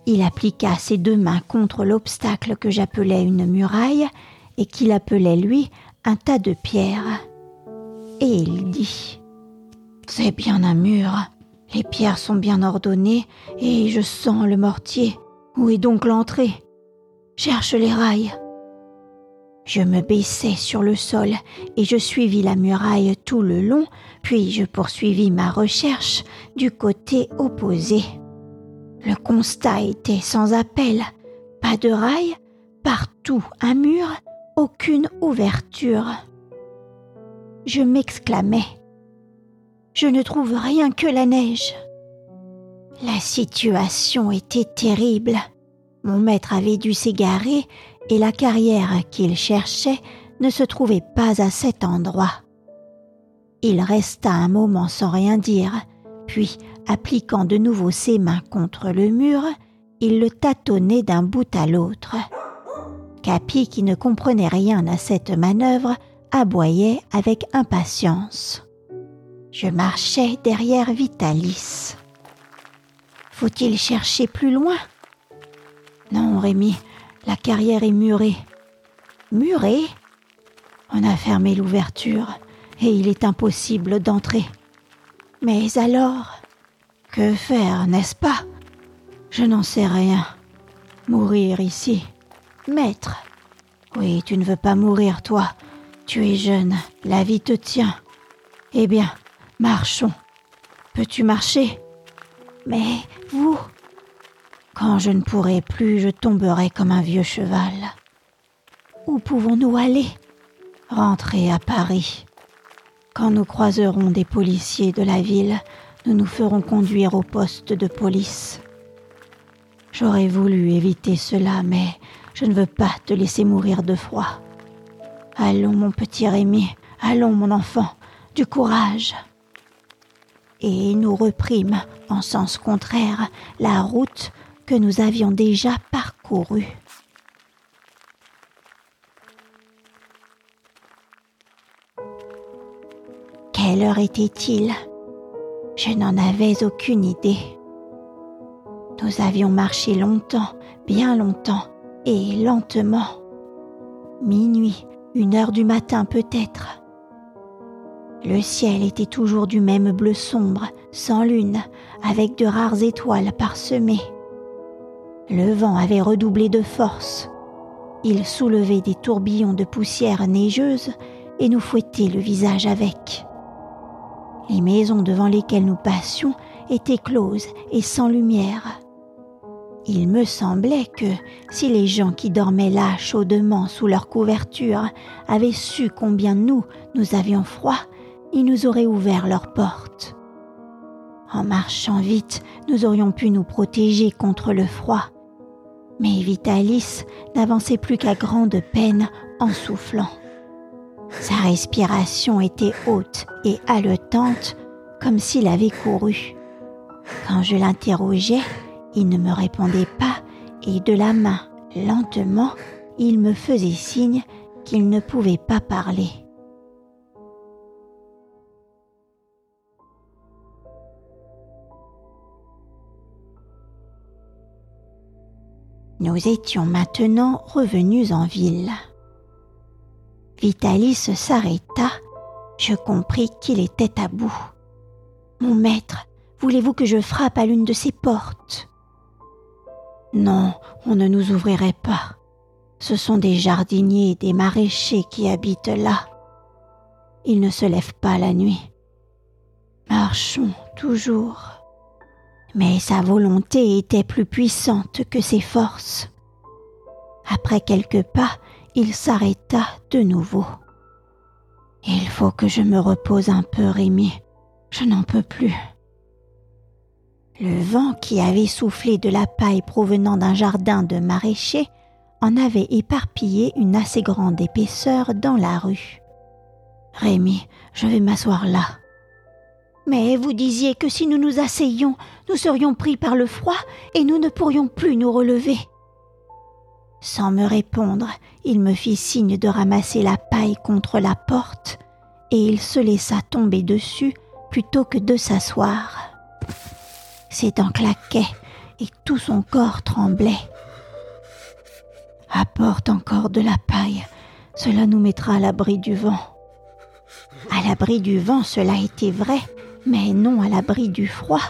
Il 0.06 0.22
appliqua 0.22 0.76
ses 0.76 0.98
deux 0.98 1.16
mains 1.16 1.40
contre 1.48 1.86
l'obstacle 1.86 2.58
que 2.58 2.70
j'appelais 2.70 3.24
une 3.24 3.46
muraille 3.46 4.10
et 4.58 4.66
qu'il 4.66 4.92
appelait 4.92 5.38
lui 5.38 5.72
un 6.04 6.18
tas 6.18 6.38
de 6.38 6.54
pierres. 6.62 7.22
Et 8.20 8.26
il 8.26 8.72
dit 8.72 9.22
C'est 10.06 10.36
bien 10.36 10.66
un 10.66 10.74
mur. 10.74 11.32
Les 11.74 11.84
pierres 11.84 12.18
sont 12.18 12.36
bien 12.36 12.62
ordonnées 12.62 13.26
et 13.58 13.88
je 13.88 14.02
sens 14.02 14.46
le 14.46 14.58
mortier. 14.58 15.18
Où 15.56 15.70
est 15.70 15.78
donc 15.78 16.04
l'entrée? 16.04 16.52
Cherche 17.38 17.74
les 17.74 17.94
rails. 17.94 18.34
Je 19.70 19.84
me 19.84 20.02
baissai 20.02 20.56
sur 20.56 20.82
le 20.82 20.96
sol 20.96 21.30
et 21.78 21.84
je 21.84 21.96
suivis 21.96 22.42
la 22.42 22.56
muraille 22.56 23.16
tout 23.18 23.44
le 23.44 23.62
long, 23.62 23.86
puis 24.24 24.50
je 24.50 24.66
poursuivis 24.66 25.30
ma 25.30 25.52
recherche 25.52 26.24
du 26.56 26.72
côté 26.72 27.30
opposé. 27.38 28.02
Le 29.06 29.14
constat 29.14 29.82
était 29.82 30.22
sans 30.22 30.54
appel. 30.54 31.04
Pas 31.62 31.78
de 31.78 31.92
rails, 31.92 32.36
partout 32.82 33.46
un 33.62 33.76
mur, 33.76 34.08
aucune 34.56 35.08
ouverture. 35.22 36.16
Je 37.68 37.84
m'exclamai. 37.84 38.64
Je 39.94 40.08
ne 40.08 40.24
trouve 40.24 40.56
rien 40.56 40.90
que 40.90 41.06
la 41.06 41.28
neige. 41.28 41.76
La 43.04 43.20
situation 43.20 44.32
était 44.32 44.66
terrible. 44.66 45.38
Mon 46.04 46.18
maître 46.18 46.54
avait 46.54 46.78
dû 46.78 46.96
s'égarer 46.96 47.68
et 48.10 48.18
la 48.18 48.32
carrière 48.32 48.92
qu'il 49.12 49.36
cherchait 49.36 50.00
ne 50.40 50.50
se 50.50 50.64
trouvait 50.64 51.04
pas 51.16 51.42
à 51.42 51.50
cet 51.50 51.84
endroit. 51.84 52.32
Il 53.62 53.82
resta 53.82 54.32
un 54.32 54.48
moment 54.48 54.88
sans 54.88 55.10
rien 55.10 55.38
dire, 55.38 55.74
puis, 56.28 56.58
appliquant 56.88 57.46
de 57.46 57.58
nouveau 57.58 57.92
ses 57.92 58.20
mains 58.20 58.42
contre 58.50 58.90
le 58.90 59.10
mur, 59.10 59.42
il 60.00 60.20
le 60.20 60.30
tâtonnait 60.30 61.04
d'un 61.04 61.24
bout 61.24 61.56
à 61.56 61.68
l'autre. 61.68 62.16
Capi, 63.22 63.68
qui 63.68 63.84
ne 63.84 63.96
comprenait 63.96 64.48
rien 64.48 64.88
à 64.88 64.98
cette 64.98 65.32
manœuvre, 65.32 65.96
aboyait 66.32 67.02
avec 67.12 67.46
impatience. 67.54 68.64
Je 69.52 69.68
marchais 69.68 70.38
derrière 70.44 70.94
Vitalis. 70.94 71.96
Faut-il 73.32 73.78
chercher 73.78 74.28
plus 74.28 74.52
loin? 74.52 74.78
Non, 76.12 76.40
Rémi, 76.40 76.76
la 77.30 77.36
carrière 77.36 77.84
est 77.84 77.92
murée. 77.92 78.36
Murée 79.32 79.86
On 80.92 81.04
a 81.04 81.16
fermé 81.16 81.54
l'ouverture 81.54 82.40
et 82.82 82.88
il 82.88 83.08
est 83.08 83.24
impossible 83.24 84.00
d'entrer. 84.00 84.44
Mais 85.44 85.78
alors 85.78 86.42
Que 87.12 87.36
faire, 87.36 87.86
n'est-ce 87.86 88.16
pas? 88.16 88.40
Je 89.30 89.44
n'en 89.44 89.62
sais 89.62 89.86
rien. 89.86 90.26
Mourir 91.08 91.60
ici. 91.60 92.04
Maître. 92.68 93.24
Oui, 93.96 94.24
tu 94.26 94.36
ne 94.36 94.44
veux 94.44 94.56
pas 94.56 94.74
mourir, 94.74 95.22
toi. 95.22 95.52
Tu 96.08 96.28
es 96.28 96.36
jeune, 96.36 96.76
la 97.04 97.24
vie 97.24 97.42
te 97.42 97.54
tient. 97.54 97.94
Eh 98.74 98.88
bien, 98.88 99.12
marchons. 99.60 100.14
Peux-tu 100.96 101.22
marcher? 101.22 101.80
Mais 102.66 102.96
vous 103.32 103.60
Quand 104.80 104.98
je 104.98 105.12
ne 105.12 105.20
pourrai 105.20 105.60
plus, 105.60 106.00
je 106.00 106.08
tomberai 106.08 106.70
comme 106.70 106.94
un 106.94 107.02
vieux 107.02 107.22
cheval. 107.22 107.74
Où 109.08 109.20
pouvons-nous 109.20 109.76
aller? 109.76 110.06
Rentrer 110.90 111.52
à 111.52 111.60
Paris. 111.60 112.26
Quand 113.14 113.30
nous 113.30 113.44
croiserons 113.44 114.10
des 114.10 114.24
policiers 114.24 114.94
de 114.94 115.04
la 115.04 115.22
ville, 115.22 115.60
nous 116.06 116.14
nous 116.14 116.26
ferons 116.26 116.62
conduire 116.62 117.14
au 117.14 117.24
poste 117.24 117.74
de 117.74 117.88
police. 117.88 118.62
J'aurais 119.92 120.30
voulu 120.30 120.72
éviter 120.72 121.18
cela, 121.18 121.62
mais 121.62 121.88
je 122.34 122.46
ne 122.46 122.54
veux 122.54 122.66
pas 122.66 122.96
te 123.06 123.14
laisser 123.14 123.44
mourir 123.44 123.84
de 123.84 123.96
froid. 123.96 124.40
Allons, 125.36 125.76
mon 125.76 125.92
petit 125.92 126.30
Rémi, 126.30 126.70
allons, 127.02 127.34
mon 127.34 127.52
enfant, 127.52 127.90
du 128.34 128.46
courage. 128.46 129.14
Et 130.62 130.96
nous 130.96 131.18
reprîmes, 131.18 131.82
en 132.08 132.22
sens 132.22 132.58
contraire, 132.58 133.28
la 133.60 133.82
route 133.82 134.32
que 134.70 134.76
nous 134.76 135.02
avions 135.02 135.32
déjà 135.32 135.72
parcourue. 135.90 136.68
Quelle 143.52 143.82
heure 143.82 143.98
était-il? 143.98 144.72
Je 145.76 145.90
n'en 145.98 146.16
avais 146.20 146.64
aucune 146.64 147.04
idée. 147.04 147.40
Nous 149.02 149.26
avions 149.26 149.50
marché 149.50 149.96
longtemps, 149.96 150.54
bien 150.86 151.16
longtemps, 151.16 151.64
et 152.06 152.36
lentement. 152.36 153.24
Minuit, 154.22 154.86
une 155.16 155.34
heure 155.34 155.52
du 155.52 155.66
matin 155.66 156.06
peut-être. 156.06 156.84
Le 158.24 158.40
ciel 158.40 158.84
était 158.84 159.08
toujours 159.08 159.48
du 159.48 159.62
même 159.62 159.94
bleu 159.94 160.14
sombre, 160.14 160.68
sans 160.92 161.24
lune, 161.24 161.64
avec 162.04 162.38
de 162.38 162.46
rares 162.46 162.84
étoiles 162.84 163.32
parsemées. 163.32 164.02
Le 165.32 165.54
vent 165.54 165.78
avait 165.78 166.02
redoublé 166.02 166.50
de 166.50 166.64
force. 166.64 167.30
Il 168.04 168.26
soulevait 168.26 168.82
des 168.82 168.96
tourbillons 168.96 169.54
de 169.54 169.64
poussière 169.64 170.28
neigeuse 170.28 170.92
et 171.38 171.50
nous 171.50 171.60
fouettait 171.60 172.08
le 172.08 172.20
visage 172.20 172.66
avec. 172.66 173.28
Les 174.50 174.62
maisons 174.62 175.04
devant 175.04 175.28
lesquelles 175.28 175.66
nous 175.66 175.76
passions 175.76 176.34
étaient 176.72 176.98
closes 176.98 177.46
et 177.72 177.84
sans 177.84 178.08
lumière. 178.08 178.82
Il 179.86 180.08
me 180.08 180.26
semblait 180.26 180.86
que 180.86 181.06
si 181.52 181.70
les 181.70 181.86
gens 181.86 182.12
qui 182.12 182.32
dormaient 182.32 182.72
là 182.72 182.98
chaudement 182.98 183.68
sous 183.68 183.86
leur 183.86 184.10
couverture 184.10 184.90
avaient 185.28 185.52
su 185.52 185.92
combien 185.92 186.34
nous, 186.34 186.66
nous 186.96 187.14
avions 187.14 187.44
froid, 187.44 187.78
ils 188.34 188.46
nous 188.46 188.66
auraient 188.66 188.88
ouvert 188.88 189.28
leurs 189.28 189.54
portes. 189.54 190.16
En 191.32 191.44
marchant 191.44 192.00
vite, 192.00 192.42
nous 192.68 192.84
aurions 192.84 193.12
pu 193.12 193.30
nous 193.30 193.44
protéger 193.44 194.10
contre 194.10 194.54
le 194.54 194.66
froid. 194.66 195.12
Mais 196.00 196.22
Vitalis 196.22 197.04
n'avançait 197.36 197.78
plus 197.78 197.98
qu'à 197.98 198.16
grande 198.16 198.62
peine 198.72 199.10
en 199.40 199.50
soufflant. 199.50 200.10
Sa 201.10 201.36
respiration 201.36 202.40
était 202.40 202.74
haute 202.88 203.26
et 203.44 203.58
haletante, 203.68 204.56
comme 205.02 205.20
s'il 205.20 205.48
avait 205.48 205.72
couru. 205.72 206.36
Quand 207.28 207.42
je 207.42 207.56
l'interrogeais, 207.56 208.42
il 208.96 209.10
ne 209.10 209.18
me 209.18 209.32
répondait 209.32 209.88
pas 209.98 210.18
et 210.68 210.80
de 210.80 210.94
la 210.94 211.14
main, 211.14 211.40
lentement, 211.76 212.52
il 212.98 213.20
me 213.20 213.34
faisait 213.34 213.72
signe 213.72 214.24
qu'il 214.66 214.90
ne 214.90 215.00
pouvait 215.00 215.40
pas 215.40 215.60
parler. 215.60 216.10
Nous 226.00 226.30
étions 226.30 226.66
maintenant 226.66 227.42
revenus 227.46 228.12
en 228.12 228.26
ville. 228.26 228.72
Vitalis 230.42 230.96
s'arrêta. 230.96 231.92
Je 232.58 232.74
compris 232.74 233.30
qu'il 233.42 233.60
était 233.60 234.00
à 234.00 234.08
bout. 234.08 234.34
Mon 235.42 235.56
maître, 235.56 236.08
voulez-vous 236.40 236.74
que 236.74 236.86
je 236.86 237.02
frappe 237.02 237.38
à 237.38 237.46
l'une 237.46 237.66
de 237.66 237.74
ces 237.74 237.92
portes? 237.92 238.70
Non, 240.14 240.54
on 240.86 240.96
ne 240.96 241.08
nous 241.08 241.32
ouvrirait 241.32 241.76
pas. 241.84 242.16
Ce 242.80 242.96
sont 242.96 243.18
des 243.18 243.36
jardiniers 243.36 244.12
et 244.12 244.16
des 244.16 244.34
maraîchers 244.34 245.04
qui 245.12 245.30
habitent 245.30 245.68
là. 245.68 246.08
Ils 247.26 247.42
ne 247.42 247.50
se 247.50 247.66
lèvent 247.66 247.94
pas 247.96 248.18
la 248.18 248.34
nuit. 248.34 248.72
Marchons 249.90 250.52
toujours. 250.78 251.59
Mais 252.56 252.80
sa 252.80 253.02
volonté 253.02 253.78
était 253.78 254.04
plus 254.04 254.26
puissante 254.26 255.02
que 255.10 255.22
ses 255.22 255.42
forces. 255.42 256.10
Après 257.32 257.62
quelques 257.62 258.04
pas, 258.04 258.32
il 258.76 258.94
s'arrêta 258.94 259.68
de 259.92 260.00
nouveau. 260.00 260.46
Il 261.86 262.08
faut 262.08 262.32
que 262.32 262.48
je 262.48 262.62
me 262.62 262.80
repose 262.80 263.30
un 263.30 263.44
peu, 263.44 263.70
Rémi. 263.70 264.12
Je 264.72 264.84
n'en 264.84 265.04
peux 265.04 265.22
plus. 265.22 265.54
Le 267.40 267.62
vent 267.62 267.94
qui 267.94 268.20
avait 268.20 268.48
soufflé 268.48 268.98
de 268.98 269.10
la 269.10 269.26
paille 269.26 269.62
provenant 269.62 270.18
d'un 270.18 270.34
jardin 270.34 270.84
de 270.84 271.00
maraîchers 271.00 271.70
en 272.22 272.36
avait 272.36 272.68
éparpillé 272.70 273.54
une 273.56 273.76
assez 273.76 274.02
grande 274.02 274.42
épaisseur 274.42 275.14
dans 275.14 275.38
la 275.38 275.58
rue. 275.58 276.02
Rémi, 276.94 277.48
je 277.74 277.88
vais 277.88 278.02
m'asseoir 278.02 278.46
là. 278.46 278.66
Mais 279.88 280.16
vous 280.18 280.34
disiez 280.34 280.76
que 280.76 280.90
si 280.90 281.08
nous 281.08 281.18
nous 281.18 281.40
asseyions, 281.40 281.96
nous 282.30 282.36
serions 282.36 282.74
pris 282.76 282.98
par 282.98 283.16
le 283.16 283.26
froid 283.26 283.58
et 283.96 284.04
nous 284.04 284.20
ne 284.20 284.30
pourrions 284.30 284.68
plus 284.68 284.96
nous 284.96 285.12
relever. 285.12 285.58
Sans 287.02 287.32
me 287.32 287.46
répondre, 287.46 288.08
il 288.44 288.60
me 288.60 288.74
fit 288.74 288.96
signe 288.96 289.38
de 289.38 289.48
ramasser 289.48 290.04
la 290.04 290.18
paille 290.18 290.58
contre 290.64 291.00
la 291.00 291.16
porte, 291.16 291.80
et 292.32 292.38
il 292.38 292.60
se 292.60 292.80
laissa 292.80 293.22
tomber 293.30 293.64
dessus 293.64 294.14
plutôt 294.52 294.84
que 294.84 294.98
de 294.98 295.16
s'asseoir. 295.16 296.10
Ses 297.30 297.52
dents 297.52 297.72
claquaient 297.72 298.28
et 298.80 298.88
tout 299.06 299.18
son 299.18 299.42
corps 299.42 299.82
tremblait. 299.82 300.40
Apporte 302.32 302.90
encore 302.90 303.30
de 303.30 303.42
la 303.42 303.56
paille, 303.68 304.06
cela 304.56 304.86
nous 304.86 305.00
mettra 305.00 305.36
à 305.36 305.40
l'abri 305.40 305.78
du 305.78 305.96
vent. 305.96 306.20
À 307.50 307.68
l'abri 307.68 308.02
du 308.02 308.20
vent, 308.20 308.44
cela 308.44 308.74
était 308.76 309.12
vrai, 309.12 309.40
mais 309.86 310.14
non 310.14 310.42
à 310.42 310.50
l'abri 310.50 310.90
du 310.90 311.08
froid. 311.08 311.42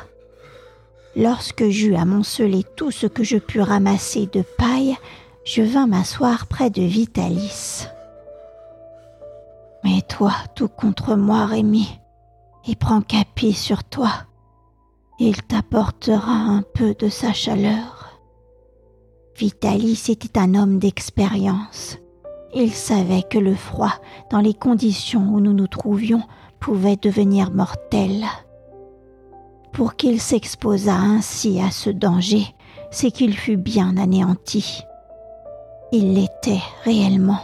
Lorsque 1.16 1.68
j'eus 1.70 1.96
amoncelé 1.96 2.64
tout 2.76 2.92
ce 2.92 3.08
que 3.08 3.24
je 3.24 3.38
pus 3.38 3.62
ramasser 3.62 4.28
de 4.32 4.44
paille, 4.58 4.96
je 5.44 5.62
vins 5.62 5.88
m'asseoir 5.88 6.48
près 6.48 6.70
de 6.70 6.82
Vitalis. 6.82 7.88
Mais 9.84 10.02
toi, 10.02 10.34
tout 10.56 10.68
contre 10.68 11.16
moi, 11.16 11.46
Rémi, 11.46 12.00
et 12.68 12.76
prends 12.76 13.02
Capi 13.02 13.54
sur 13.54 13.84
toi. 13.84 14.12
Il 15.20 15.42
t'apportera 15.42 16.32
un 16.32 16.62
peu 16.62 16.94
de 16.94 17.10
sa 17.10 17.34
chaleur. 17.34 18.20
Vitalis 19.36 20.06
était 20.10 20.38
un 20.38 20.54
homme 20.54 20.80
d'expérience. 20.80 21.98
Il 22.54 22.74
savait 22.74 23.24
que 23.24 23.38
le 23.38 23.56
froid, 23.56 23.94
dans 24.32 24.40
les 24.40 24.54
conditions 24.54 25.34
où 25.34 25.40
nous 25.40 25.54
nous 25.54 25.68
trouvions, 25.68 26.24
pouvait 26.60 26.98
devenir 26.98 27.52
mortel. 27.52 28.26
Pour 29.72 29.96
qu'il 29.96 30.20
s'exposât 30.20 30.96
ainsi 30.96 31.62
à 31.62 31.72
ce 31.72 31.90
danger, 31.90 32.44
c'est 32.92 33.12
qu'il 33.12 33.36
fut 33.36 33.58
bien 33.58 33.98
anéanti. 33.98 34.84
Il 35.92 36.14
l'était 36.14 36.62
réellement. 36.84 37.40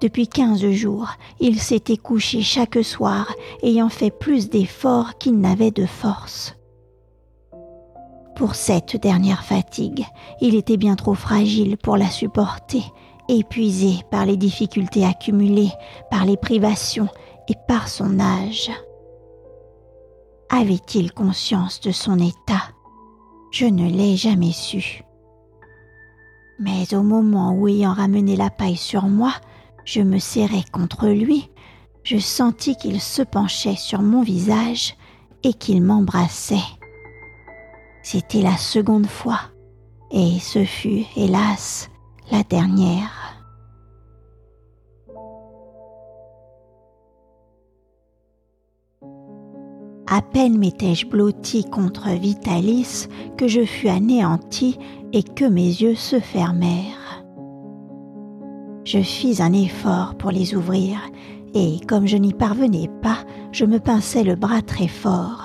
Depuis 0.00 0.28
quinze 0.28 0.66
jours, 0.70 1.08
il 1.40 1.58
s'était 1.60 1.96
couché 1.96 2.42
chaque 2.42 2.82
soir, 2.84 3.32
ayant 3.62 3.88
fait 3.88 4.10
plus 4.10 4.50
d'efforts 4.50 5.16
qu'il 5.18 5.38
n'avait 5.40 5.70
de 5.70 5.86
force. 5.86 6.56
Pour 8.36 8.54
cette 8.54 8.96
dernière 8.96 9.44
fatigue, 9.44 10.04
il 10.40 10.56
était 10.56 10.76
bien 10.76 10.96
trop 10.96 11.14
fragile 11.14 11.76
pour 11.78 11.96
la 11.96 12.10
supporter, 12.10 12.82
épuisé 13.28 14.00
par 14.10 14.26
les 14.26 14.36
difficultés 14.36 15.04
accumulées, 15.04 15.70
par 16.10 16.24
les 16.26 16.36
privations 16.36 17.08
et 17.48 17.54
par 17.68 17.88
son 17.88 18.18
âge. 18.20 18.70
Avait-il 20.50 21.12
conscience 21.12 21.80
de 21.80 21.90
son 21.90 22.18
état? 22.18 22.62
Je 23.50 23.66
ne 23.66 23.88
l'ai 23.88 24.16
jamais 24.16 24.52
su. 24.52 25.02
Mais 26.58 26.94
au 26.94 27.02
moment 27.02 27.52
où 27.52 27.68
ayant 27.68 27.92
ramené 27.92 28.36
la 28.36 28.50
paille 28.50 28.76
sur 28.76 29.04
moi, 29.04 29.32
je 29.84 30.00
me 30.00 30.18
serrai 30.18 30.64
contre 30.72 31.08
lui, 31.08 31.50
je 32.04 32.18
sentis 32.18 32.76
qu'il 32.76 33.00
se 33.00 33.22
penchait 33.22 33.76
sur 33.76 34.02
mon 34.02 34.22
visage 34.22 34.96
et 35.42 35.54
qu'il 35.54 35.82
m'embrassait. 35.82 36.56
C'était 38.02 38.42
la 38.42 38.56
seconde 38.56 39.06
fois, 39.06 39.40
et 40.10 40.38
ce 40.38 40.64
fut, 40.64 41.04
hélas, 41.16 41.90
la 42.30 42.42
dernière. 42.42 43.33
À 50.06 50.20
peine 50.20 50.58
m'étais-je 50.58 51.06
blotti 51.06 51.64
contre 51.64 52.10
Vitalis 52.10 53.08
que 53.38 53.48
je 53.48 53.64
fus 53.64 53.88
anéanti 53.88 54.78
et 55.12 55.22
que 55.22 55.46
mes 55.46 55.66
yeux 55.66 55.94
se 55.94 56.20
fermèrent. 56.20 57.24
Je 58.84 58.98
fis 58.98 59.40
un 59.40 59.54
effort 59.54 60.14
pour 60.16 60.30
les 60.30 60.54
ouvrir 60.54 60.98
et 61.54 61.78
comme 61.88 62.06
je 62.06 62.18
n'y 62.18 62.34
parvenais 62.34 62.90
pas, 63.00 63.18
je 63.50 63.64
me 63.64 63.78
pinçais 63.78 64.24
le 64.24 64.34
bras 64.34 64.60
très 64.60 64.88
fort. 64.88 65.44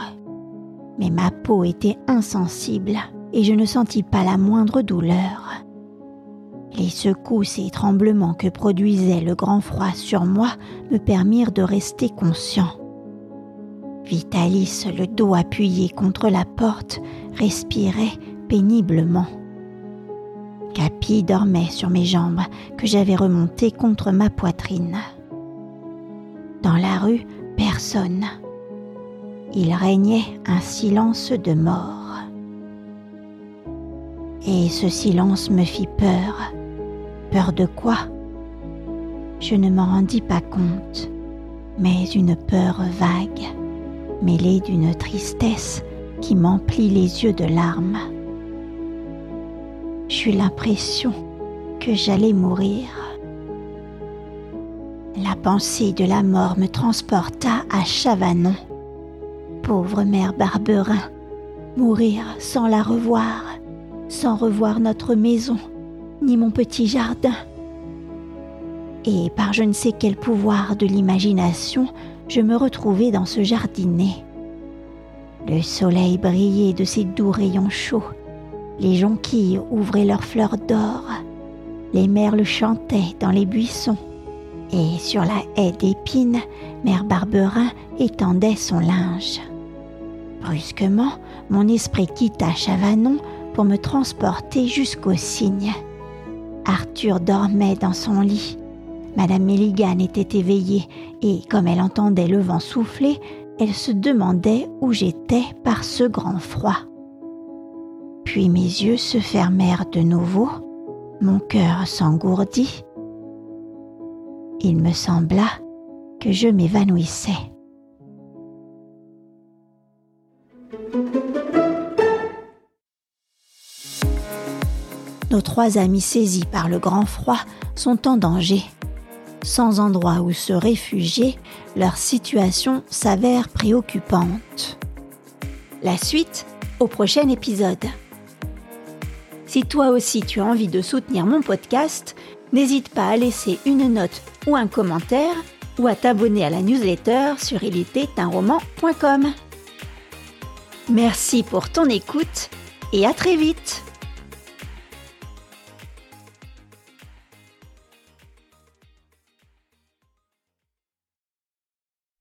Mais 1.00 1.10
ma 1.10 1.32
peau 1.32 1.64
était 1.64 1.98
insensible 2.08 2.98
et 3.32 3.44
je 3.46 3.54
ne 3.54 3.66
sentis 3.66 4.04
pas 4.04 4.26
la 4.26 4.38
moindre 4.38 4.82
douleur. 4.82 5.64
Les 6.78 6.90
secousses 6.90 7.60
et 7.60 7.70
tremblements 7.70 8.34
que 8.34 8.50
produisait 8.50 9.22
le 9.22 9.36
grand 9.36 9.62
froid 9.62 9.94
sur 9.94 10.26
moi 10.26 10.50
me 10.92 10.98
permirent 10.98 11.52
de 11.52 11.62
rester 11.62 12.10
conscient. 12.10 12.79
Vitalis, 14.10 14.88
le 14.98 15.06
dos 15.06 15.36
appuyé 15.36 15.88
contre 15.90 16.30
la 16.30 16.44
porte, 16.44 17.00
respirait 17.36 18.18
péniblement. 18.48 19.28
Capi 20.74 21.22
dormait 21.22 21.70
sur 21.70 21.92
mes 21.92 22.06
jambes 22.06 22.42
que 22.76 22.88
j'avais 22.88 23.16
remontées 23.16 23.70
contre 23.70 24.10
ma 24.12 24.32
poitrine. 24.32 24.98
Dans 26.64 26.76
la 26.76 26.98
rue, 26.98 27.24
personne. 27.56 28.26
Il 29.54 29.76
régnait 29.76 30.40
un 30.48 30.60
silence 30.60 31.32
de 31.32 31.54
mort. 31.54 32.18
Et 34.48 34.70
ce 34.70 34.90
silence 34.90 35.52
me 35.52 35.64
fit 35.64 35.90
peur. 36.00 36.52
Peur 37.30 37.54
de 37.54 37.68
quoi? 37.68 37.98
Je 39.40 39.54
ne 39.54 39.70
m'en 39.70 39.86
rendis 39.86 40.22
pas 40.22 40.42
compte, 40.42 41.12
mais 41.78 42.06
une 42.06 42.36
peur 42.36 42.82
vague 43.00 43.59
mêlée 44.22 44.60
d'une 44.60 44.94
tristesse 44.96 45.84
qui 46.22 46.36
m'emplit 46.36 46.90
les 46.90 47.24
yeux 47.24 47.34
de 47.34 47.46
larmes. 47.46 47.98
J'eus 50.08 50.32
l'impression 50.32 51.14
que 51.80 51.94
j'allais 51.94 52.34
mourir. 52.34 52.88
La 55.16 55.36
pensée 55.36 55.94
de 55.94 56.06
la 56.06 56.24
mort 56.24 56.58
me 56.58 56.68
transporta 56.68 57.64
à 57.72 57.84
Chavanon. 57.84 58.56
Pauvre 59.64 60.04
mère 60.04 60.34
Barberin, 60.34 61.10
mourir 61.78 62.24
sans 62.40 62.68
la 62.68 62.82
revoir, 62.82 63.44
sans 64.08 64.36
revoir 64.36 64.80
notre 64.80 65.16
maison, 65.16 65.58
ni 66.22 66.38
mon 66.38 66.52
petit 66.52 66.88
jardin. 66.88 67.36
Et 69.06 69.30
par 69.30 69.54
je 69.54 69.64
ne 69.64 69.74
sais 69.74 69.94
quel 69.98 70.16
pouvoir 70.16 70.76
de 70.76 70.86
l'imagination, 70.86 71.88
je 72.30 72.42
me 72.42 72.56
retrouvai 72.56 73.12
dans 73.12 73.26
ce 73.26 73.44
jardinet. 73.44 74.24
Le 75.48 75.62
soleil 75.62 76.18
brillait 76.18 76.74
de 76.74 76.84
ses 76.84 77.04
doux 77.04 77.32
rayons 77.32 77.70
chauds, 77.70 78.04
les 78.80 78.96
jonquilles 78.96 79.60
ouvraient 79.72 80.06
leurs 80.06 80.24
fleurs 80.24 80.58
d'or, 80.58 81.04
les 81.92 82.08
merles 82.08 82.44
chantaient 82.44 83.16
dans 83.20 83.32
les 83.32 83.48
buissons, 83.48 83.98
et 84.72 85.00
sur 85.00 85.22
la 85.22 85.42
haie 85.58 85.72
d'épines, 85.72 86.40
Mère 86.86 87.04
Barberin 87.04 87.72
étendait 87.98 88.56
son 88.56 88.80
linge. 88.80 89.42
Brusquement, 90.44 91.14
mon 91.50 91.68
esprit 91.68 92.08
quitta 92.08 92.54
Chavanon 92.54 93.18
pour 93.56 93.66
me 93.66 93.78
transporter 93.78 94.68
jusqu'au 94.68 95.16
cygne. 95.16 95.74
Arthur 96.66 97.20
dormait 97.20 97.76
dans 97.76 97.94
son 97.94 98.22
lit, 98.22 98.58
Madame 99.18 99.44
Milligan 99.44 99.98
était 100.00 100.38
éveillée 100.38 100.88
et, 101.22 101.42
comme 101.50 101.68
elle 101.68 101.82
entendait 101.82 102.28
le 102.28 102.40
vent 102.40 102.60
souffler, 102.60 103.20
elle 103.60 103.74
se 103.74 103.92
demandait 103.92 104.70
où 104.82 104.94
j'étais 104.94 105.44
par 105.64 105.84
ce 105.84 106.04
grand 106.04 106.40
froid. 106.40 106.78
Puis 108.24 108.50
mes 108.50 108.60
yeux 108.60 108.98
se 108.98 109.18
fermèrent 109.18 109.86
de 109.92 110.00
nouveau, 110.02 110.50
mon 111.22 111.40
cœur 111.40 111.88
s'engourdit. 111.88 112.84
Il 114.62 114.78
me 114.78 114.92
sembla 114.92 115.48
que 116.20 116.32
je 116.32 116.48
m'évanouissais. 116.48 117.32
Nos 125.32 125.42
trois 125.42 125.78
amis 125.78 126.02
saisis 126.02 126.46
par 126.46 126.70
le 126.70 126.80
grand 126.80 127.06
froid 127.06 127.40
sont 127.76 128.08
en 128.08 128.18
danger 128.18 128.64
sans 129.44 129.80
endroit 129.80 130.22
où 130.22 130.32
se 130.32 130.54
réfugier, 130.54 131.38
leur 131.76 131.98
situation 131.98 132.84
s'avère 132.90 133.50
préoccupante. 133.50 134.78
La 135.82 135.98
suite 135.98 136.46
au 136.80 136.88
prochain 136.88 137.28
épisode. 137.30 137.86
Si 139.46 139.64
toi 139.64 139.90
aussi 139.90 140.22
tu 140.22 140.42
as 140.42 140.46
envie 140.46 140.68
de 140.68 140.82
soutenir 140.82 141.26
mon 141.26 141.42
podcast, 141.42 142.16
n'hésite 142.54 142.90
pas 142.90 143.10
à 143.10 143.18
laisser 143.18 143.60
une 143.66 143.94
note 143.94 144.22
ou 144.48 144.56
un 144.56 144.68
commentaire 144.68 145.36
ou 145.80 145.88
à 145.88 145.96
t'abonner 145.96 146.46
à 146.46 146.50
la 146.50 146.62
newsletter 146.62 147.34
sur 147.38 147.64
ilétait-un-roman.com. 147.64 149.34
Merci 150.90 151.44
pour 151.44 151.70
ton 151.70 151.86
écoute 151.86 152.50
et 152.94 153.06
à 153.06 153.14
très 153.14 153.36
vite 153.36 153.84